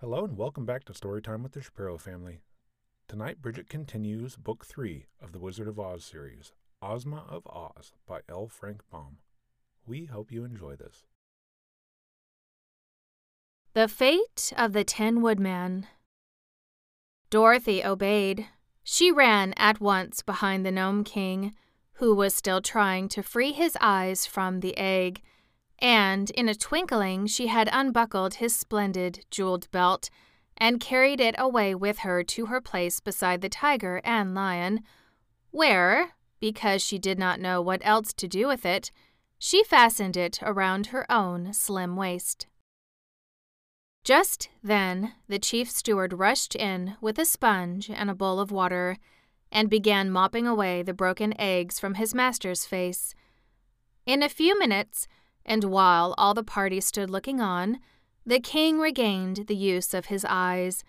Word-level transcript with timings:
Hello 0.00 0.24
and 0.24 0.38
welcome 0.38 0.64
back 0.64 0.84
to 0.84 0.92
Storytime 0.92 1.42
with 1.42 1.50
the 1.50 1.60
Shapiro 1.60 1.98
family. 1.98 2.38
Tonight, 3.08 3.42
Bridget 3.42 3.68
continues 3.68 4.36
Book 4.36 4.64
3 4.64 5.06
of 5.20 5.32
the 5.32 5.40
Wizard 5.40 5.66
of 5.66 5.80
Oz 5.80 6.04
series, 6.04 6.52
Ozma 6.80 7.24
of 7.28 7.44
Oz 7.48 7.94
by 8.06 8.20
L. 8.28 8.46
Frank 8.46 8.82
Baum. 8.92 9.16
We 9.84 10.04
hope 10.04 10.30
you 10.30 10.44
enjoy 10.44 10.76
this. 10.76 11.08
The 13.74 13.88
Fate 13.88 14.52
of 14.56 14.72
the 14.72 14.84
Tin 14.84 15.20
Woodman. 15.20 15.88
Dorothy 17.28 17.84
obeyed. 17.84 18.46
She 18.84 19.10
ran 19.10 19.52
at 19.56 19.80
once 19.80 20.22
behind 20.22 20.64
the 20.64 20.70
Gnome 20.70 21.02
King, 21.02 21.56
who 21.94 22.14
was 22.14 22.36
still 22.36 22.60
trying 22.60 23.08
to 23.08 23.24
free 23.24 23.50
his 23.50 23.76
eyes 23.80 24.26
from 24.26 24.60
the 24.60 24.78
egg 24.78 25.22
and 25.78 26.30
in 26.30 26.48
a 26.48 26.54
twinkling 26.54 27.26
she 27.26 27.46
had 27.46 27.68
unbuckled 27.72 28.34
his 28.34 28.54
splendid 28.54 29.24
jeweled 29.30 29.70
belt 29.70 30.10
and 30.56 30.80
carried 30.80 31.20
it 31.20 31.34
away 31.38 31.74
with 31.74 31.98
her 31.98 32.22
to 32.24 32.46
her 32.46 32.60
place 32.60 32.98
beside 33.00 33.40
the 33.40 33.48
tiger 33.48 34.00
and 34.04 34.34
lion, 34.34 34.80
where, 35.50 36.14
because 36.40 36.82
she 36.82 36.98
did 36.98 37.18
not 37.18 37.40
know 37.40 37.62
what 37.62 37.80
else 37.84 38.12
to 38.12 38.26
do 38.26 38.48
with 38.48 38.66
it, 38.66 38.90
she 39.38 39.62
fastened 39.62 40.16
it 40.16 40.40
around 40.42 40.86
her 40.86 41.10
own 41.10 41.52
slim 41.52 41.94
waist. 41.94 42.46
Just 44.02 44.48
then, 44.62 45.12
the 45.28 45.38
chief 45.38 45.70
steward 45.70 46.12
rushed 46.12 46.56
in 46.56 46.96
with 47.00 47.18
a 47.18 47.24
sponge 47.24 47.88
and 47.90 48.10
a 48.10 48.14
bowl 48.14 48.40
of 48.40 48.50
water 48.50 48.96
and 49.52 49.70
began 49.70 50.10
mopping 50.10 50.46
away 50.46 50.82
the 50.82 50.94
broken 50.94 51.38
eggs 51.40 51.78
from 51.78 51.94
his 51.94 52.14
master's 52.14 52.64
face. 52.64 53.14
In 54.06 54.22
a 54.22 54.28
few 54.28 54.58
minutes, 54.58 55.06
and 55.48 55.64
while 55.64 56.14
all 56.18 56.34
the 56.34 56.44
party 56.44 56.80
stood 56.80 57.10
looking 57.10 57.40
on, 57.40 57.78
the 58.24 58.38
king 58.38 58.78
regained 58.78 59.46
the 59.48 59.56
use 59.56 59.94
of 59.94 60.06
his 60.06 60.24
eyes, 60.28 60.84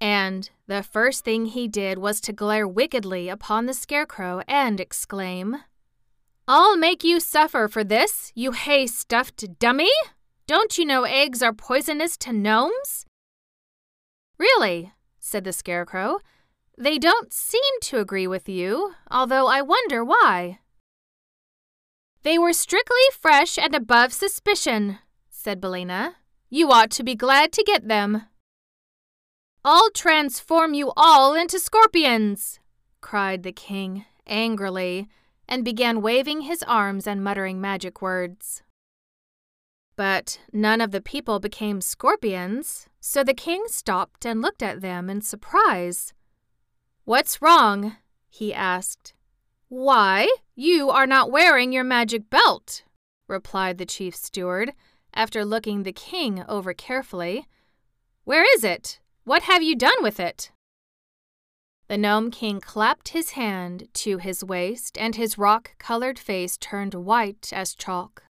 and 0.00 0.50
the 0.66 0.82
first 0.82 1.24
thing 1.24 1.46
he 1.46 1.68
did 1.68 1.98
was 1.98 2.20
to 2.20 2.32
glare 2.32 2.66
wickedly 2.66 3.28
upon 3.28 3.66
the 3.66 3.72
scarecrow 3.72 4.42
and 4.48 4.80
exclaim, 4.80 5.58
I'll 6.48 6.76
make 6.76 7.04
you 7.04 7.20
suffer 7.20 7.68
for 7.68 7.84
this, 7.84 8.32
you 8.34 8.50
hay 8.50 8.88
stuffed 8.88 9.58
dummy! 9.60 9.92
Don't 10.48 10.76
you 10.76 10.84
know 10.84 11.04
eggs 11.04 11.40
are 11.40 11.52
poisonous 11.52 12.16
to 12.18 12.32
gnomes? 12.32 13.06
Really, 14.36 14.92
said 15.20 15.44
the 15.44 15.52
scarecrow, 15.52 16.18
they 16.76 16.98
don't 16.98 17.32
seem 17.32 17.62
to 17.82 17.98
agree 17.98 18.26
with 18.26 18.48
you, 18.48 18.94
although 19.08 19.46
I 19.46 19.62
wonder 19.62 20.04
why. 20.04 20.58
They 22.22 22.38
were 22.38 22.52
strictly 22.52 23.02
fresh 23.12 23.58
and 23.58 23.74
above 23.74 24.12
suspicion, 24.12 24.98
said 25.28 25.60
Billina. 25.60 26.16
You 26.48 26.70
ought 26.70 26.90
to 26.92 27.02
be 27.02 27.14
glad 27.14 27.52
to 27.52 27.64
get 27.64 27.88
them. 27.88 28.26
I'll 29.64 29.90
transform 29.90 30.74
you 30.74 30.92
all 30.96 31.34
into 31.34 31.58
scorpions, 31.58 32.60
cried 33.00 33.42
the 33.42 33.52
king 33.52 34.04
angrily, 34.26 35.08
and 35.48 35.64
began 35.64 36.02
waving 36.02 36.42
his 36.42 36.62
arms 36.62 37.06
and 37.06 37.22
muttering 37.22 37.60
magic 37.60 38.00
words. 38.00 38.62
But 39.96 40.38
none 40.52 40.80
of 40.80 40.90
the 40.90 41.00
people 41.00 41.40
became 41.40 41.80
scorpions, 41.80 42.88
so 43.00 43.22
the 43.22 43.34
king 43.34 43.64
stopped 43.66 44.24
and 44.24 44.40
looked 44.40 44.62
at 44.62 44.80
them 44.80 45.10
in 45.10 45.20
surprise. 45.20 46.12
What's 47.04 47.42
wrong? 47.42 47.96
he 48.28 48.54
asked. 48.54 49.14
Why, 49.74 50.28
you 50.54 50.90
are 50.90 51.06
not 51.06 51.30
wearing 51.30 51.72
your 51.72 51.82
magic 51.82 52.28
belt, 52.28 52.82
replied 53.26 53.78
the 53.78 53.86
chief 53.86 54.14
steward, 54.14 54.74
after 55.14 55.46
looking 55.46 55.82
the 55.82 55.94
king 55.94 56.44
over 56.46 56.74
carefully. 56.74 57.46
Where 58.24 58.44
is 58.54 58.64
it? 58.64 59.00
What 59.24 59.44
have 59.44 59.62
you 59.62 59.74
done 59.74 60.02
with 60.02 60.20
it? 60.20 60.52
The 61.88 61.96
Gnome 61.96 62.30
King 62.30 62.60
clapped 62.60 63.08
his 63.16 63.30
hand 63.30 63.88
to 63.94 64.18
his 64.18 64.44
waist, 64.44 64.98
and 64.98 65.16
his 65.16 65.38
rock 65.38 65.70
colored 65.78 66.18
face 66.18 66.58
turned 66.58 66.92
white 66.92 67.50
as 67.50 67.74
chalk. 67.74 68.24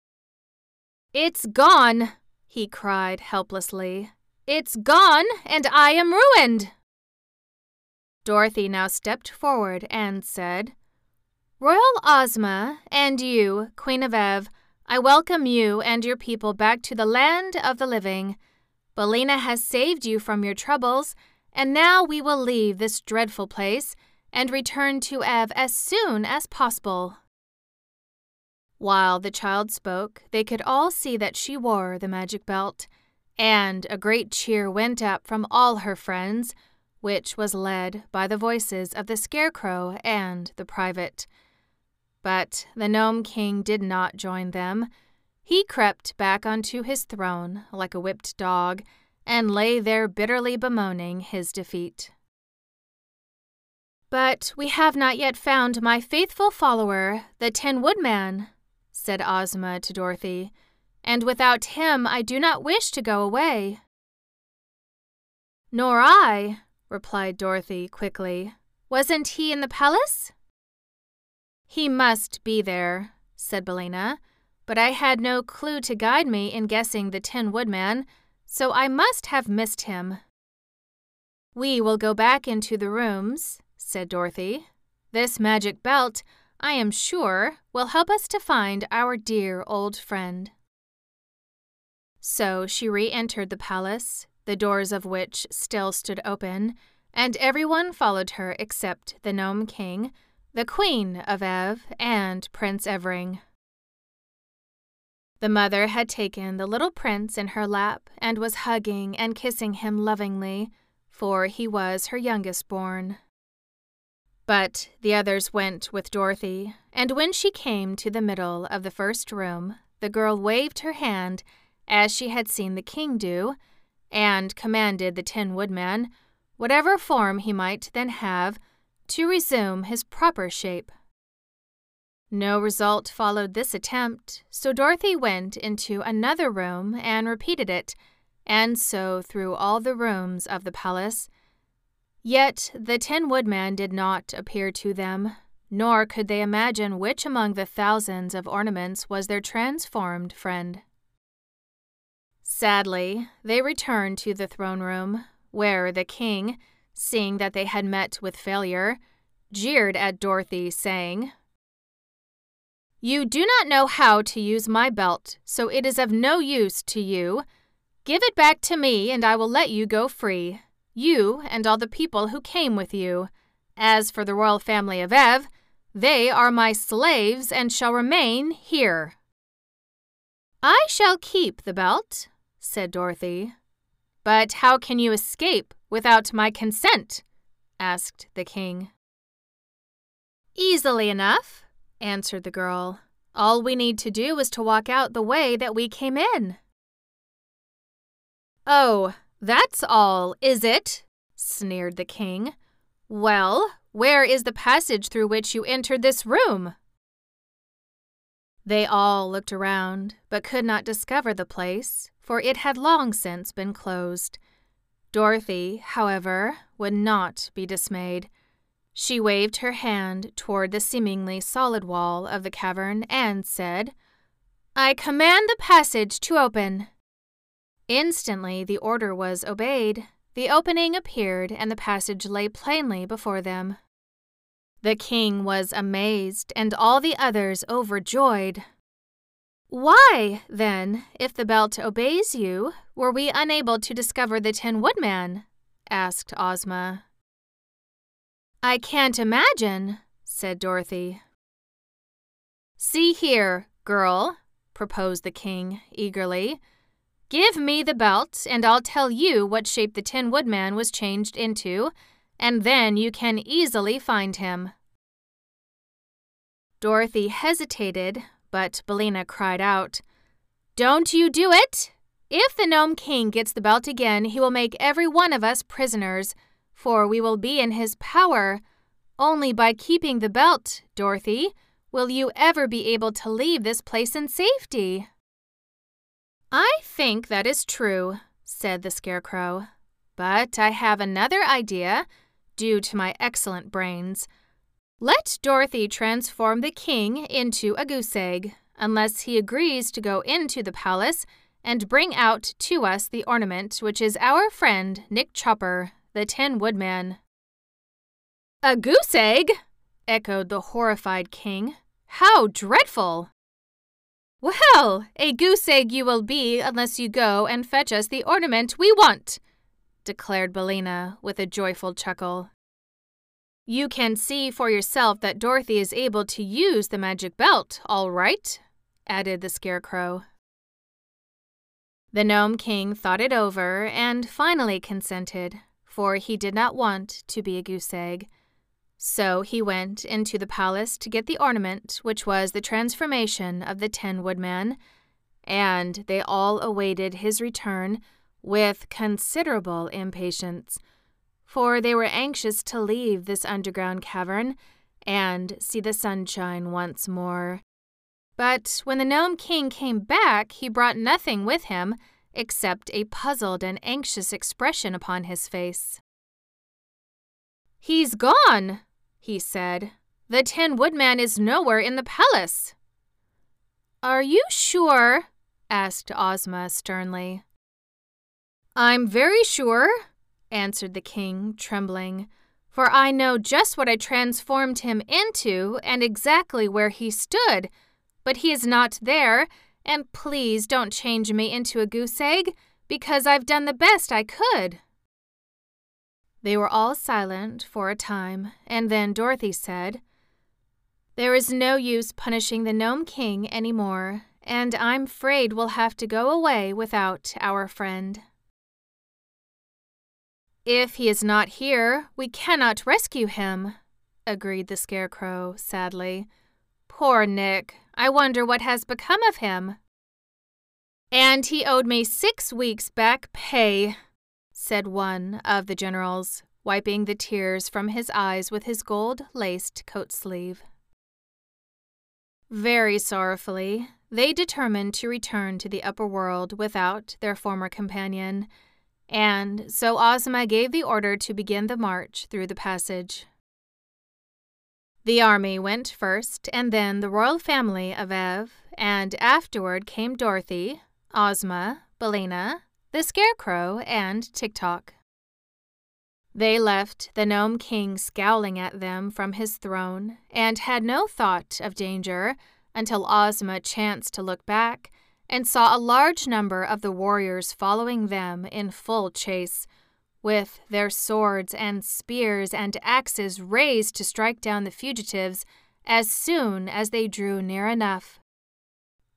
It's 1.12 1.46
gone, 1.46 2.14
he 2.48 2.66
cried 2.66 3.20
helplessly. 3.20 4.10
It's 4.48 4.74
gone, 4.74 5.26
and 5.46 5.68
I 5.68 5.92
am 5.92 6.12
ruined. 6.12 6.72
Dorothy 8.24 8.68
now 8.68 8.88
stepped 8.88 9.30
forward 9.30 9.86
and 9.88 10.24
said, 10.24 10.72
Royal 11.60 11.80
Ozma, 12.04 12.78
and 12.92 13.20
you, 13.20 13.72
Queen 13.74 14.04
of 14.04 14.14
Ev, 14.14 14.48
I 14.86 15.00
welcome 15.00 15.44
you 15.44 15.80
and 15.80 16.04
your 16.04 16.16
people 16.16 16.54
back 16.54 16.82
to 16.82 16.94
the 16.94 17.04
land 17.04 17.56
of 17.56 17.78
the 17.78 17.86
living. 17.86 18.36
Billina 18.94 19.38
has 19.38 19.64
saved 19.64 20.06
you 20.06 20.20
from 20.20 20.44
your 20.44 20.54
troubles, 20.54 21.16
and 21.52 21.74
now 21.74 22.04
we 22.04 22.22
will 22.22 22.40
leave 22.40 22.78
this 22.78 23.00
dreadful 23.00 23.48
place 23.48 23.96
and 24.32 24.52
return 24.52 25.00
to 25.00 25.24
Ev 25.24 25.50
as 25.56 25.74
soon 25.74 26.24
as 26.24 26.46
possible. 26.46 27.16
While 28.78 29.18
the 29.18 29.32
child 29.32 29.72
spoke, 29.72 30.22
they 30.30 30.44
could 30.44 30.62
all 30.62 30.92
see 30.92 31.16
that 31.16 31.36
she 31.36 31.56
wore 31.56 31.98
the 31.98 32.06
magic 32.06 32.46
belt, 32.46 32.86
and 33.36 33.84
a 33.90 33.98
great 33.98 34.30
cheer 34.30 34.70
went 34.70 35.02
up 35.02 35.26
from 35.26 35.44
all 35.50 35.78
her 35.78 35.96
friends, 35.96 36.54
which 37.00 37.36
was 37.36 37.52
led 37.52 38.04
by 38.12 38.28
the 38.28 38.36
voices 38.36 38.92
of 38.92 39.06
the 39.08 39.16
Scarecrow 39.16 39.98
and 40.04 40.52
the 40.54 40.64
Private. 40.64 41.26
But 42.28 42.66
the 42.76 42.90
Gnome 42.90 43.22
King 43.22 43.62
did 43.62 43.82
not 43.82 44.18
join 44.18 44.50
them. 44.50 44.88
He 45.42 45.64
crept 45.64 46.14
back 46.18 46.44
onto 46.44 46.82
his 46.82 47.04
throne 47.04 47.64
like 47.72 47.94
a 47.94 48.00
whipped 48.00 48.36
dog 48.36 48.82
and 49.26 49.50
lay 49.50 49.80
there 49.80 50.06
bitterly 50.08 50.58
bemoaning 50.58 51.20
his 51.20 51.52
defeat. 51.52 52.10
But 54.10 54.52
we 54.58 54.68
have 54.68 54.94
not 54.94 55.16
yet 55.16 55.38
found 55.38 55.80
my 55.80 56.02
faithful 56.02 56.50
follower, 56.50 57.24
the 57.38 57.50
Tin 57.50 57.80
Woodman, 57.80 58.48
said 58.92 59.22
Ozma 59.22 59.80
to 59.80 59.94
Dorothy, 59.94 60.52
and 61.02 61.22
without 61.22 61.76
him 61.76 62.06
I 62.06 62.20
do 62.20 62.38
not 62.38 62.62
wish 62.62 62.90
to 62.90 63.00
go 63.00 63.22
away. 63.22 63.80
Nor 65.72 66.02
I, 66.02 66.58
replied 66.90 67.38
Dorothy 67.38 67.88
quickly. 67.88 68.52
Wasn't 68.90 69.28
he 69.28 69.50
in 69.50 69.62
the 69.62 69.66
palace? 69.66 70.32
He 71.70 71.86
must 71.86 72.42
be 72.44 72.62
there, 72.62 73.12
said 73.36 73.62
Billina, 73.62 74.18
but 74.64 74.78
I 74.78 74.92
had 74.92 75.20
no 75.20 75.42
clue 75.42 75.82
to 75.82 75.94
guide 75.94 76.26
me 76.26 76.50
in 76.50 76.66
guessing 76.66 77.10
the 77.10 77.20
Tin 77.20 77.52
Woodman, 77.52 78.06
so 78.46 78.72
I 78.72 78.88
must 78.88 79.26
have 79.26 79.48
missed 79.48 79.82
him. 79.82 80.16
We 81.54 81.82
will 81.82 81.98
go 81.98 82.14
back 82.14 82.48
into 82.48 82.78
the 82.78 82.88
rooms, 82.88 83.58
said 83.76 84.08
Dorothy. 84.08 84.66
This 85.12 85.38
magic 85.38 85.82
belt, 85.82 86.22
I 86.58 86.72
am 86.72 86.90
sure, 86.90 87.58
will 87.74 87.88
help 87.88 88.08
us 88.08 88.26
to 88.28 88.40
find 88.40 88.86
our 88.90 89.18
dear 89.18 89.62
old 89.66 89.94
friend. 89.96 90.50
So 92.18 92.66
she 92.66 92.88
re 92.88 93.12
entered 93.12 93.50
the 93.50 93.58
palace, 93.58 94.26
the 94.46 94.56
doors 94.56 94.90
of 94.90 95.04
which 95.04 95.46
still 95.50 95.92
stood 95.92 96.20
open, 96.24 96.76
and 97.12 97.36
everyone 97.36 97.92
followed 97.92 98.30
her 98.30 98.56
except 98.58 99.16
the 99.22 99.34
Gnome 99.34 99.66
King 99.66 100.12
the 100.58 100.64
Queen 100.64 101.18
of 101.18 101.40
Ev, 101.40 101.86
and 102.00 102.48
Prince 102.50 102.84
Evring. 102.84 103.38
The 105.38 105.48
mother 105.48 105.86
had 105.86 106.08
taken 106.08 106.56
the 106.56 106.66
little 106.66 106.90
prince 106.90 107.38
in 107.38 107.54
her 107.54 107.64
lap 107.64 108.10
and 108.18 108.38
was 108.38 108.66
hugging 108.66 109.16
and 109.16 109.36
kissing 109.36 109.74
him 109.74 110.04
lovingly, 110.04 110.72
for 111.08 111.46
he 111.46 111.68
was 111.68 112.08
her 112.08 112.16
youngest 112.16 112.66
born. 112.66 113.18
But 114.46 114.88
the 115.00 115.14
others 115.14 115.52
went 115.52 115.92
with 115.92 116.10
Dorothy, 116.10 116.74
and 116.92 117.12
when 117.12 117.32
she 117.32 117.52
came 117.52 117.94
to 117.94 118.10
the 118.10 118.20
middle 118.20 118.66
of 118.66 118.82
the 118.82 118.90
first 118.90 119.30
room, 119.30 119.76
the 120.00 120.10
girl 120.10 120.36
waved 120.36 120.80
her 120.80 120.94
hand 120.94 121.44
as 121.86 122.12
she 122.12 122.30
had 122.30 122.48
seen 122.48 122.74
the 122.74 122.82
king 122.82 123.16
do, 123.16 123.54
and 124.10 124.56
commanded 124.56 125.14
the 125.14 125.22
Tin 125.22 125.54
Woodman, 125.54 126.08
whatever 126.56 126.98
form 126.98 127.38
he 127.38 127.52
might 127.52 127.90
then 127.94 128.08
have, 128.08 128.58
to 129.08 129.28
resume 129.28 129.84
his 129.84 130.04
proper 130.04 130.48
shape. 130.48 130.92
No 132.30 132.60
result 132.60 133.08
followed 133.08 133.54
this 133.54 133.74
attempt, 133.74 134.44
so 134.50 134.72
Dorothy 134.72 135.16
went 135.16 135.56
into 135.56 136.02
another 136.02 136.50
room 136.50 136.94
and 136.94 137.26
repeated 137.26 137.70
it, 137.70 137.94
and 138.46 138.78
so 138.78 139.22
through 139.22 139.54
all 139.54 139.80
the 139.80 139.94
rooms 139.94 140.46
of 140.46 140.64
the 140.64 140.72
palace. 140.72 141.28
Yet 142.22 142.70
the 142.74 142.98
Tin 142.98 143.28
Woodman 143.28 143.74
did 143.74 143.92
not 143.92 144.34
appear 144.36 144.70
to 144.72 144.92
them, 144.92 145.36
nor 145.70 146.04
could 146.04 146.28
they 146.28 146.42
imagine 146.42 146.98
which 146.98 147.24
among 147.24 147.54
the 147.54 147.66
thousands 147.66 148.34
of 148.34 148.46
ornaments 148.46 149.08
was 149.08 149.26
their 149.26 149.40
transformed 149.40 150.32
friend. 150.32 150.82
Sadly, 152.42 153.28
they 153.44 153.62
returned 153.62 154.18
to 154.18 154.34
the 154.34 154.46
throne 154.46 154.80
room, 154.80 155.24
where 155.50 155.92
the 155.92 156.04
king, 156.04 156.58
seeing 156.98 157.38
that 157.38 157.52
they 157.52 157.64
had 157.64 157.84
met 157.84 158.18
with 158.20 158.36
failure, 158.36 158.98
jeered 159.52 159.96
at 159.96 160.18
Dorothy, 160.18 160.70
saying, 160.70 161.32
You 163.00 163.24
do 163.24 163.46
not 163.46 163.68
know 163.68 163.86
how 163.86 164.22
to 164.22 164.40
use 164.40 164.68
my 164.68 164.90
belt, 164.90 165.38
so 165.44 165.68
it 165.68 165.86
is 165.86 165.98
of 165.98 166.10
no 166.10 166.40
use 166.40 166.82
to 166.82 167.00
you. 167.00 167.44
Give 168.04 168.22
it 168.22 168.34
back 168.34 168.60
to 168.62 168.76
me, 168.76 169.10
and 169.10 169.24
I 169.24 169.36
will 169.36 169.48
let 169.48 169.70
you 169.70 169.86
go 169.86 170.08
free, 170.08 170.60
you 170.94 171.42
and 171.48 171.66
all 171.66 171.78
the 171.78 171.86
people 171.86 172.28
who 172.28 172.40
came 172.40 172.74
with 172.74 172.92
you. 172.92 173.28
As 173.76 174.10
for 174.10 174.24
the 174.24 174.34
royal 174.34 174.58
family 174.58 175.00
of 175.00 175.12
Ev, 175.12 175.46
they 175.94 176.28
are 176.28 176.50
my 176.50 176.72
slaves 176.72 177.52
and 177.52 177.72
shall 177.72 177.92
remain 177.92 178.50
here. 178.50 179.14
I 180.62 180.84
shall 180.88 181.16
keep 181.18 181.62
the 181.62 181.74
belt, 181.74 182.28
said 182.58 182.90
Dorothy. 182.90 183.54
But 184.28 184.52
how 184.52 184.76
can 184.76 184.98
you 184.98 185.10
escape 185.12 185.72
without 185.88 186.34
my 186.34 186.50
consent? 186.50 187.24
asked 187.80 188.26
the 188.34 188.44
king. 188.44 188.90
Easily 190.54 191.08
enough, 191.08 191.62
answered 191.98 192.44
the 192.44 192.50
girl. 192.50 193.00
All 193.34 193.62
we 193.62 193.74
need 193.74 193.98
to 194.00 194.10
do 194.10 194.38
is 194.38 194.50
to 194.50 194.62
walk 194.62 194.90
out 194.90 195.14
the 195.14 195.22
way 195.22 195.56
that 195.56 195.74
we 195.74 195.88
came 195.88 196.18
in. 196.18 196.58
Oh, 198.66 199.14
that's 199.40 199.82
all, 199.82 200.34
is 200.42 200.62
it? 200.62 201.04
sneered 201.34 201.96
the 201.96 202.04
king. 202.04 202.52
Well, 203.08 203.76
where 203.92 204.24
is 204.24 204.44
the 204.44 204.52
passage 204.52 205.08
through 205.08 205.28
which 205.28 205.54
you 205.54 205.64
entered 205.64 206.02
this 206.02 206.26
room? 206.26 206.74
They 208.66 208.84
all 208.84 209.30
looked 209.30 209.54
around, 209.54 210.16
but 210.28 210.44
could 210.44 210.66
not 210.66 210.84
discover 210.84 211.32
the 211.32 211.46
place, 211.46 212.10
for 212.28 212.42
it 212.42 212.58
had 212.58 212.76
long 212.76 213.10
since 213.10 213.52
been 213.52 213.72
closed. 213.72 214.38
Dorothy, 215.12 215.78
however, 215.82 216.58
would 216.76 216.92
not 216.92 217.50
be 217.54 217.64
dismayed. 217.64 218.28
She 218.92 219.18
waved 219.18 219.56
her 219.56 219.72
hand 219.72 220.32
toward 220.36 220.70
the 220.70 220.78
seemingly 220.78 221.40
solid 221.40 221.84
wall 221.84 222.26
of 222.26 222.42
the 222.42 222.50
cavern 222.50 223.04
and 223.04 223.46
said, 223.46 223.94
I 224.76 224.92
command 224.92 225.48
the 225.48 225.56
passage 225.58 226.20
to 226.20 226.36
open. 226.36 226.88
Instantly 227.88 228.62
the 228.62 228.76
order 228.76 229.14
was 229.14 229.42
obeyed. 229.42 230.06
The 230.34 230.50
opening 230.50 230.94
appeared, 230.94 231.50
and 231.50 231.70
the 231.70 231.76
passage 231.76 232.26
lay 232.26 232.50
plainly 232.50 233.06
before 233.06 233.40
them. 233.40 233.78
The 234.82 234.96
king 234.96 235.44
was 235.44 235.72
amazed, 235.72 236.52
and 236.54 236.74
all 236.74 237.00
the 237.00 237.16
others 237.16 237.64
overjoyed. 237.70 238.64
Why, 239.70 240.42
then, 240.48 241.04
if 241.20 241.34
the 241.34 241.44
belt 241.44 241.78
obeys 241.78 242.34
you, 242.34 242.72
were 242.94 243.12
we 243.12 243.30
unable 243.30 243.78
to 243.78 243.92
discover 243.92 244.40
the 244.40 244.52
Tin 244.52 244.80
Woodman? 244.80 245.44
asked 245.90 246.32
Ozma. 246.36 247.04
I 248.62 248.78
can't 248.78 249.18
imagine, 249.18 249.98
said 250.24 250.58
Dorothy. 250.58 251.20
See 252.78 253.12
here, 253.12 253.66
girl, 253.84 254.38
proposed 254.72 255.22
the 255.22 255.30
king 255.30 255.80
eagerly. 255.92 256.60
Give 257.28 257.56
me 257.56 257.82
the 257.82 257.94
belt, 257.94 258.46
and 258.48 258.64
I'll 258.64 258.80
tell 258.80 259.10
you 259.10 259.44
what 259.44 259.66
shape 259.66 259.92
the 259.92 260.02
Tin 260.02 260.30
Woodman 260.30 260.76
was 260.76 260.90
changed 260.90 261.36
into, 261.36 261.90
and 262.40 262.64
then 262.64 262.96
you 262.96 263.10
can 263.10 263.38
easily 263.38 263.98
find 263.98 264.36
him. 264.36 264.70
Dorothy 266.80 267.28
hesitated, 267.28 268.22
but 268.50 268.82
Billina 268.86 269.24
cried 269.24 269.60
out, 269.60 270.00
Don't 270.76 271.12
you 271.12 271.30
do 271.30 271.52
it! 271.52 271.92
If 272.30 272.54
the 272.54 272.66
Gnome 272.66 272.94
King 272.94 273.30
gets 273.30 273.52
the 273.52 273.60
belt 273.60 273.88
again, 273.88 274.26
he 274.26 274.40
will 274.40 274.50
make 274.50 274.76
every 274.78 275.08
one 275.08 275.32
of 275.32 275.42
us 275.42 275.62
prisoners, 275.62 276.34
for 276.74 277.06
we 277.06 277.20
will 277.20 277.36
be 277.36 277.60
in 277.60 277.72
his 277.72 277.94
power. 277.96 278.60
Only 279.18 279.52
by 279.52 279.72
keeping 279.72 280.18
the 280.18 280.28
belt, 280.28 280.82
Dorothy, 280.94 281.48
will 281.90 282.10
you 282.10 282.30
ever 282.36 282.68
be 282.68 282.86
able 282.88 283.12
to 283.12 283.30
leave 283.30 283.62
this 283.62 283.80
place 283.80 284.14
in 284.14 284.28
safety. 284.28 285.08
I 286.52 286.80
think 286.82 287.28
that 287.28 287.46
is 287.46 287.64
true, 287.64 288.18
said 288.44 288.82
the 288.82 288.90
Scarecrow. 288.90 289.68
But 290.16 290.58
I 290.58 290.70
have 290.70 291.00
another 291.00 291.42
idea, 291.42 292.06
due 292.56 292.80
to 292.80 292.96
my 292.96 293.14
excellent 293.20 293.70
brains. 293.70 294.28
Let 295.00 295.38
Dorothy 295.42 295.86
transform 295.86 296.60
the 296.60 296.72
king 296.72 297.18
into 297.26 297.76
a 297.78 297.86
goose 297.86 298.16
egg, 298.16 298.56
unless 298.76 299.20
he 299.20 299.38
agrees 299.38 299.92
to 299.92 300.00
go 300.00 300.22
into 300.22 300.60
the 300.60 300.72
palace 300.72 301.24
and 301.62 301.88
bring 301.88 302.16
out 302.16 302.54
to 302.58 302.84
us 302.84 303.06
the 303.06 303.22
ornament 303.22 303.78
which 303.78 304.00
is 304.00 304.18
our 304.20 304.50
friend 304.50 305.04
Nick 305.08 305.32
Chopper, 305.32 305.92
the 306.14 306.26
Tin 306.26 306.58
Woodman. 306.58 307.18
A 308.60 308.76
goose 308.76 309.14
egg? 309.14 309.52
echoed 310.08 310.48
the 310.48 310.62
horrified 310.72 311.30
king. 311.30 311.76
How 312.06 312.48
dreadful! 312.48 313.30
Well, 314.40 315.06
a 315.14 315.32
goose 315.32 315.68
egg 315.68 315.92
you 315.92 316.04
will 316.04 316.22
be 316.22 316.58
unless 316.58 316.98
you 316.98 317.08
go 317.08 317.46
and 317.46 317.64
fetch 317.64 317.92
us 317.92 318.08
the 318.08 318.24
ornament 318.24 318.78
we 318.78 318.90
want, 318.90 319.38
declared 320.02 320.52
Billina 320.52 321.18
with 321.22 321.38
a 321.38 321.46
joyful 321.46 321.94
chuckle. 321.94 322.50
You 323.70 323.86
can 323.90 324.16
see 324.16 324.50
for 324.50 324.70
yourself 324.70 325.20
that 325.20 325.38
Dorothy 325.38 325.78
is 325.78 325.92
able 325.92 326.24
to 326.24 326.42
use 326.42 326.88
the 326.88 326.96
magic 326.96 327.36
belt, 327.36 327.82
all 327.84 328.10
right, 328.10 328.58
added 329.06 329.42
the 329.42 329.50
Scarecrow. 329.50 330.22
The 332.10 332.24
Gnome 332.24 332.56
King 332.56 332.94
thought 332.94 333.20
it 333.20 333.30
over 333.30 333.84
and 333.84 334.26
finally 334.26 334.80
consented, 334.80 335.60
for 335.84 336.16
he 336.16 336.38
did 336.38 336.54
not 336.54 336.76
want 336.76 337.24
to 337.26 337.42
be 337.42 337.58
a 337.58 337.62
goose 337.62 337.92
egg. 337.92 338.28
So 338.96 339.42
he 339.42 339.60
went 339.60 340.02
into 340.02 340.38
the 340.38 340.46
palace 340.46 340.96
to 340.96 341.10
get 341.10 341.26
the 341.26 341.36
ornament, 341.36 342.00
which 342.02 342.26
was 342.26 342.52
the 342.52 342.62
transformation 342.62 343.62
of 343.62 343.80
the 343.80 343.90
Tin 343.90 344.22
Woodman, 344.22 344.78
and 345.44 346.04
they 346.06 346.22
all 346.22 346.58
awaited 346.62 347.16
his 347.16 347.38
return 347.38 348.00
with 348.40 348.88
considerable 348.88 349.88
impatience, 349.88 350.78
for 351.48 351.80
they 351.80 351.94
were 351.94 352.04
anxious 352.04 352.62
to 352.62 352.78
leave 352.78 353.24
this 353.24 353.42
underground 353.46 354.02
cavern 354.02 354.54
and 355.06 355.56
see 355.58 355.80
the 355.80 355.94
sunshine 355.94 356.70
once 356.70 357.08
more. 357.08 357.62
But 358.36 358.82
when 358.84 358.98
the 358.98 359.06
Gnome 359.06 359.34
King 359.38 359.70
came 359.70 360.00
back, 360.00 360.52
he 360.52 360.68
brought 360.68 360.98
nothing 360.98 361.46
with 361.46 361.64
him 361.64 361.94
except 362.34 362.90
a 362.92 363.04
puzzled 363.04 363.64
and 363.64 363.80
anxious 363.82 364.30
expression 364.30 364.94
upon 364.94 365.24
his 365.24 365.48
face. 365.48 366.02
He's 367.80 368.14
gone, 368.14 368.80
he 369.18 369.38
said. 369.38 369.92
The 370.28 370.42
Tin 370.42 370.76
Woodman 370.76 371.18
is 371.18 371.38
nowhere 371.38 371.80
in 371.80 371.96
the 371.96 372.04
palace. 372.04 372.74
Are 374.02 374.22
you 374.22 374.44
sure? 374.50 375.28
asked 375.70 376.12
Ozma 376.14 376.68
sternly. 376.68 377.42
I'm 378.76 379.08
very 379.08 379.42
sure, 379.44 379.88
answered 380.50 380.94
the 380.94 381.00
king, 381.00 381.54
trembling, 381.56 382.28
for 382.68 382.90
I 382.90 383.10
know 383.10 383.38
just 383.38 383.76
what 383.76 383.88
I 383.88 383.96
transformed 383.96 384.80
him 384.80 385.02
into 385.08 385.80
and 385.82 386.02
exactly 386.02 386.68
where 386.68 386.90
he 386.90 387.10
stood. 387.10 387.68
But 388.24 388.38
he 388.38 388.52
is 388.52 388.66
not 388.66 388.98
there, 389.02 389.48
and 389.84 390.12
please 390.12 390.66
don't 390.66 390.92
change 390.92 391.32
me 391.32 391.50
into 391.50 391.80
a 391.80 391.86
goose 391.86 392.20
egg, 392.20 392.54
because 392.86 393.26
I've 393.26 393.46
done 393.46 393.64
the 393.64 393.72
best 393.72 394.12
I 394.12 394.24
could. 394.24 394.80
They 396.42 396.56
were 396.56 396.68
all 396.68 396.94
silent 396.94 397.64
for 397.68 397.90
a 397.90 397.96
time, 397.96 398.52
and 398.66 398.90
then 398.90 399.12
Dorothy 399.12 399.52
said, 399.52 400.00
There 401.16 401.34
is 401.34 401.52
no 401.52 401.76
use 401.76 402.12
punishing 402.12 402.64
the 402.64 402.72
Gnome 402.72 403.04
King 403.04 403.48
any 403.48 403.72
more, 403.72 404.22
and 404.42 404.74
I'm 404.76 405.04
afraid 405.04 405.52
we'll 405.52 405.68
have 405.68 405.96
to 405.96 406.06
go 406.06 406.30
away 406.30 406.72
without 406.72 407.34
our 407.40 407.66
friend. 407.66 408.20
If 410.70 410.96
he 410.96 411.08
is 411.08 411.24
not 411.24 411.48
here, 411.48 412.10
we 412.14 412.28
cannot 412.28 412.84
rescue 412.84 413.26
him, 413.26 413.72
agreed 414.26 414.66
the 414.66 414.76
Scarecrow 414.76 415.54
sadly. 415.56 416.26
Poor 416.88 417.24
Nick, 417.24 417.76
I 417.94 418.10
wonder 418.10 418.44
what 418.44 418.60
has 418.60 418.84
become 418.84 419.22
of 419.22 419.36
him. 419.36 419.76
And 421.10 421.46
he 421.46 421.64
owed 421.64 421.86
me 421.86 422.04
six 422.04 422.52
weeks' 422.52 422.90
back 422.90 423.32
pay, 423.32 423.96
said 424.52 424.86
one 424.86 425.40
of 425.42 425.68
the 425.68 425.74
generals, 425.74 426.42
wiping 426.64 427.06
the 427.06 427.14
tears 427.14 427.70
from 427.70 427.88
his 427.88 428.10
eyes 428.14 428.50
with 428.50 428.64
his 428.64 428.82
gold 428.82 429.22
laced 429.32 429.86
coat 429.86 430.12
sleeve. 430.12 430.62
Very 432.50 432.98
sorrowfully, 432.98 433.88
they 434.10 434.34
determined 434.34 434.92
to 434.96 435.08
return 435.08 435.56
to 435.60 435.68
the 435.70 435.82
upper 435.82 436.06
world 436.06 436.58
without 436.58 437.16
their 437.20 437.34
former 437.34 437.70
companion, 437.70 438.48
and 439.08 439.72
so 439.72 439.98
Ozma 439.98 440.46
gave 440.46 440.72
the 440.72 440.82
order 440.82 441.16
to 441.16 441.34
begin 441.34 441.66
the 441.66 441.76
march 441.76 442.26
through 442.30 442.46
the 442.46 442.54
passage. 442.54 443.26
The 445.04 445.22
army 445.22 445.58
went 445.58 445.88
first, 445.88 446.50
and 446.52 446.72
then 446.72 447.00
the 447.00 447.08
royal 447.08 447.38
family 447.38 447.94
of 447.94 448.12
Ev, 448.12 448.52
and 448.76 449.14
afterward 449.20 449.86
came 449.86 450.16
Dorothy, 450.16 450.82
Ozma, 451.14 451.84
Billina, 451.98 452.62
the 452.92 453.02
Scarecrow, 453.02 453.78
and 453.80 454.32
Tik-Tok. 454.34 454.94
They 456.34 456.58
left 456.58 457.10
the 457.14 457.26
Gnome 457.26 457.58
King 457.58 457.96
scowling 457.96 458.58
at 458.58 458.80
them 458.80 459.10
from 459.10 459.32
his 459.32 459.56
throne 459.56 460.18
and 460.30 460.58
had 460.58 460.84
no 460.84 461.06
thought 461.06 461.58
of 461.60 461.74
danger 461.74 462.36
until 462.74 463.06
Ozma 463.06 463.60
chanced 463.60 464.14
to 464.14 464.22
look 464.22 464.44
back 464.46 464.92
and 465.28 465.46
saw 465.46 465.76
a 465.76 465.78
large 465.78 466.26
number 466.26 466.62
of 466.62 466.80
the 466.80 466.92
warriors 466.92 467.52
following 467.52 468.06
them 468.06 468.46
in 468.46 468.70
full 468.70 469.10
chase, 469.10 469.66
with 470.22 470.60
their 470.68 470.90
swords 470.90 471.54
and 471.54 471.84
spears 471.84 472.52
and 472.52 472.76
axes 472.82 473.40
raised 473.40 473.94
to 473.96 474.04
strike 474.04 474.40
down 474.40 474.64
the 474.64 474.70
fugitives 474.70 475.44
as 475.86 476.10
soon 476.10 476.68
as 476.68 476.90
they 476.90 477.08
drew 477.08 477.40
near 477.40 477.66
enough. 477.68 478.18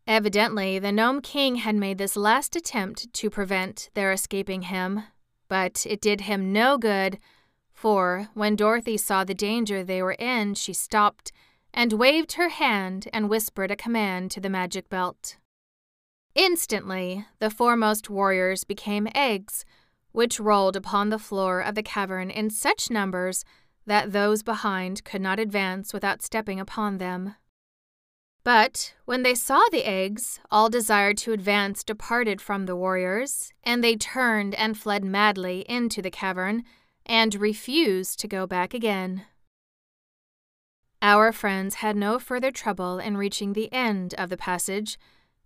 Evidently, 0.07 0.79
the 0.79 0.91
Gnome 0.91 1.21
King 1.21 1.57
had 1.57 1.75
made 1.75 1.97
this 1.97 2.15
last 2.15 2.55
attempt 2.55 3.13
to 3.13 3.29
prevent 3.29 3.89
their 3.93 4.11
escaping 4.11 4.63
him, 4.63 5.03
but 5.47 5.85
it 5.85 6.01
did 6.01 6.21
him 6.21 6.51
no 6.51 6.77
good, 6.77 7.19
for 7.73 8.29
when 8.33 8.55
Dorothy 8.55 8.97
saw 8.97 9.23
the 9.23 9.33
danger 9.33 9.83
they 9.83 10.01
were 10.01 10.13
in, 10.13 10.53
she 10.55 10.73
stopped 10.73 11.31
and 11.73 11.93
waved 11.93 12.33
her 12.33 12.49
hand 12.49 13.07
and 13.13 13.29
whispered 13.29 13.71
a 13.71 13.75
command 13.75 14.31
to 14.31 14.39
the 14.39 14.49
magic 14.49 14.89
belt. 14.89 15.37
Instantly, 16.35 17.25
the 17.39 17.49
foremost 17.49 18.09
warriors 18.09 18.63
became 18.63 19.07
eggs, 19.13 19.65
which 20.11 20.39
rolled 20.39 20.75
upon 20.75 21.09
the 21.09 21.19
floor 21.19 21.59
of 21.59 21.75
the 21.75 21.83
cavern 21.83 22.29
in 22.29 22.49
such 22.49 22.89
numbers 22.89 23.43
that 23.85 24.11
those 24.11 24.43
behind 24.43 25.03
could 25.03 25.21
not 25.21 25.39
advance 25.39 25.93
without 25.93 26.21
stepping 26.21 26.59
upon 26.59 26.97
them. 26.97 27.35
But 28.43 28.93
when 29.05 29.23
they 29.23 29.35
saw 29.35 29.61
the 29.71 29.85
eggs, 29.85 30.39
all 30.49 30.69
desire 30.69 31.13
to 31.15 31.33
advance 31.33 31.83
departed 31.83 32.41
from 32.41 32.65
the 32.65 32.75
warriors, 32.75 33.51
and 33.63 33.83
they 33.83 33.95
turned 33.95 34.55
and 34.55 34.77
fled 34.77 35.03
madly 35.03 35.61
into 35.69 36.01
the 36.01 36.09
cavern, 36.09 36.63
and 37.05 37.35
refused 37.35 38.19
to 38.19 38.27
go 38.27 38.47
back 38.47 38.73
again. 38.73 39.25
Our 41.01 41.31
friends 41.31 41.75
had 41.75 41.95
no 41.95 42.19
further 42.19 42.51
trouble 42.51 42.99
in 42.99 43.17
reaching 43.17 43.53
the 43.53 43.71
end 43.73 44.13
of 44.15 44.29
the 44.29 44.37
passage, 44.37 44.97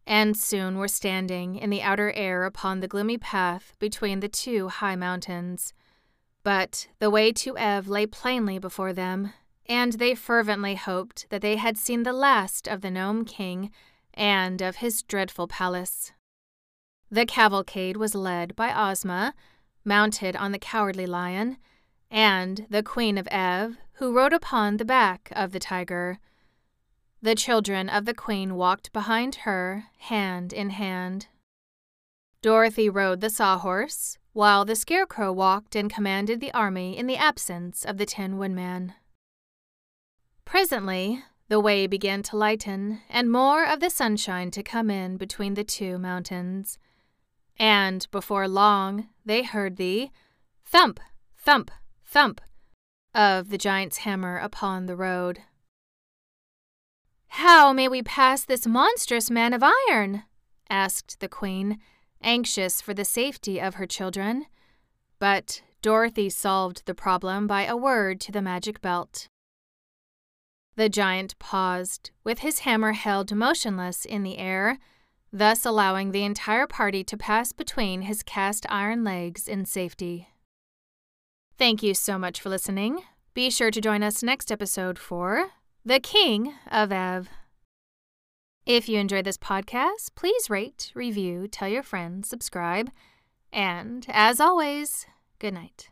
and 0.07 0.37
soon 0.37 0.77
were 0.77 0.87
standing 0.87 1.55
in 1.55 1.69
the 1.69 1.81
outer 1.81 2.11
air 2.11 2.45
upon 2.45 2.79
the 2.79 2.87
gloomy 2.87 3.17
path 3.17 3.73
between 3.79 4.19
the 4.19 4.27
two 4.27 4.67
high 4.67 4.95
mountains. 4.95 5.73
But 6.43 6.87
the 6.99 7.09
way 7.09 7.31
to 7.31 7.57
Ev 7.57 7.87
lay 7.87 8.05
plainly 8.05 8.59
before 8.59 8.93
them, 8.93 9.33
and 9.65 9.93
they 9.93 10.13
fervently 10.13 10.75
hoped 10.75 11.27
that 11.29 11.41
they 11.41 11.55
had 11.55 11.77
seen 11.77 12.03
the 12.03 12.13
last 12.13 12.67
of 12.67 12.81
the 12.81 12.91
Gnome 12.91 13.25
King 13.25 13.71
and 14.13 14.61
of 14.61 14.77
his 14.77 15.01
dreadful 15.01 15.47
palace. 15.47 16.11
The 17.09 17.25
cavalcade 17.25 17.97
was 17.97 18.15
led 18.15 18.55
by 18.55 18.73
Ozma, 18.73 19.33
mounted 19.83 20.35
on 20.35 20.51
the 20.51 20.59
Cowardly 20.59 21.05
Lion, 21.05 21.57
and 22.11 22.65
the 22.69 22.83
Queen 22.83 23.17
of 23.17 23.27
Ev, 23.31 23.77
who 23.93 24.15
rode 24.15 24.33
upon 24.33 24.77
the 24.77 24.85
back 24.85 25.31
of 25.35 25.51
the 25.51 25.59
tiger. 25.59 26.19
The 27.25 27.33
children 27.33 27.89
of 27.89 28.05
the 28.05 28.13
Queen 28.13 28.53
walked 28.53 28.93
behind 28.93 29.33
her, 29.47 29.85
hand 29.97 30.53
in 30.53 30.69
hand. 30.69 31.25
Dorothy 32.43 32.87
rode 32.87 33.19
the 33.19 33.31
Sawhorse, 33.31 34.19
while 34.33 34.63
the 34.63 34.75
Scarecrow 34.75 35.33
walked 35.33 35.75
and 35.75 35.91
commanded 35.91 36.39
the 36.39 36.51
army 36.51 36.95
in 36.95 37.07
the 37.07 37.17
absence 37.17 37.83
of 37.83 37.97
the 37.97 38.05
Tin 38.05 38.37
Woodman. 38.37 38.93
Presently, 40.45 41.23
the 41.47 41.59
way 41.59 41.87
began 41.87 42.21
to 42.21 42.37
lighten, 42.37 43.01
and 43.09 43.31
more 43.31 43.65
of 43.65 43.79
the 43.79 43.89
sunshine 43.89 44.51
to 44.51 44.61
come 44.61 44.91
in 44.91 45.17
between 45.17 45.55
the 45.55 45.63
two 45.63 45.97
mountains. 45.97 46.77
And 47.57 48.05
before 48.11 48.47
long, 48.47 49.09
they 49.25 49.41
heard 49.41 49.77
the 49.77 50.11
thump, 50.63 50.99
thump, 51.35 51.71
thump 52.05 52.39
of 53.15 53.49
the 53.49 53.57
giant's 53.57 53.97
hammer 54.05 54.37
upon 54.37 54.85
the 54.85 54.95
road. 54.95 55.41
How 57.39 57.73
may 57.73 57.89
we 57.89 58.01
pass 58.01 58.45
this 58.45 58.65
monstrous 58.65 59.29
man 59.29 59.51
of 59.51 59.61
iron? 59.61 60.23
asked 60.69 61.19
the 61.19 61.27
queen, 61.27 61.79
anxious 62.23 62.79
for 62.79 62.93
the 62.93 63.03
safety 63.03 63.59
of 63.59 63.75
her 63.75 63.85
children. 63.85 64.45
But 65.19 65.61
Dorothy 65.81 66.29
solved 66.29 66.85
the 66.85 66.95
problem 66.95 67.45
by 67.45 67.65
a 67.65 67.75
word 67.75 68.21
to 68.21 68.31
the 68.31 68.41
magic 68.41 68.79
belt. 68.79 69.27
The 70.77 70.87
giant 70.87 71.37
paused, 71.37 72.11
with 72.23 72.39
his 72.39 72.59
hammer 72.59 72.93
held 72.93 73.35
motionless 73.35 74.05
in 74.05 74.23
the 74.23 74.37
air, 74.37 74.79
thus 75.29 75.65
allowing 75.65 76.11
the 76.11 76.23
entire 76.23 76.67
party 76.67 77.03
to 77.03 77.17
pass 77.17 77.51
between 77.51 78.03
his 78.03 78.23
cast 78.23 78.65
iron 78.69 79.03
legs 79.03 79.49
in 79.49 79.65
safety. 79.65 80.29
Thank 81.57 81.83
you 81.83 81.95
so 81.95 82.17
much 82.17 82.39
for 82.39 82.47
listening. 82.47 83.01
Be 83.33 83.49
sure 83.49 83.71
to 83.71 83.81
join 83.81 84.03
us 84.03 84.23
next 84.23 84.53
episode 84.53 84.97
for 84.97 85.51
The 85.87 85.99
King 85.99 86.51
of 86.71 86.91
Ev. 86.91 87.29
If 88.65 88.89
you 88.89 88.97
enjoyed 88.97 89.25
this 89.25 89.37
podcast, 89.37 90.15
please 90.15 90.49
rate, 90.49 90.91
review, 90.95 91.47
tell 91.47 91.67
your 91.67 91.83
friends, 91.83 92.27
subscribe, 92.27 92.89
and 93.53 94.03
as 94.09 94.39
always, 94.39 95.05
good 95.37 95.53
night. 95.53 95.89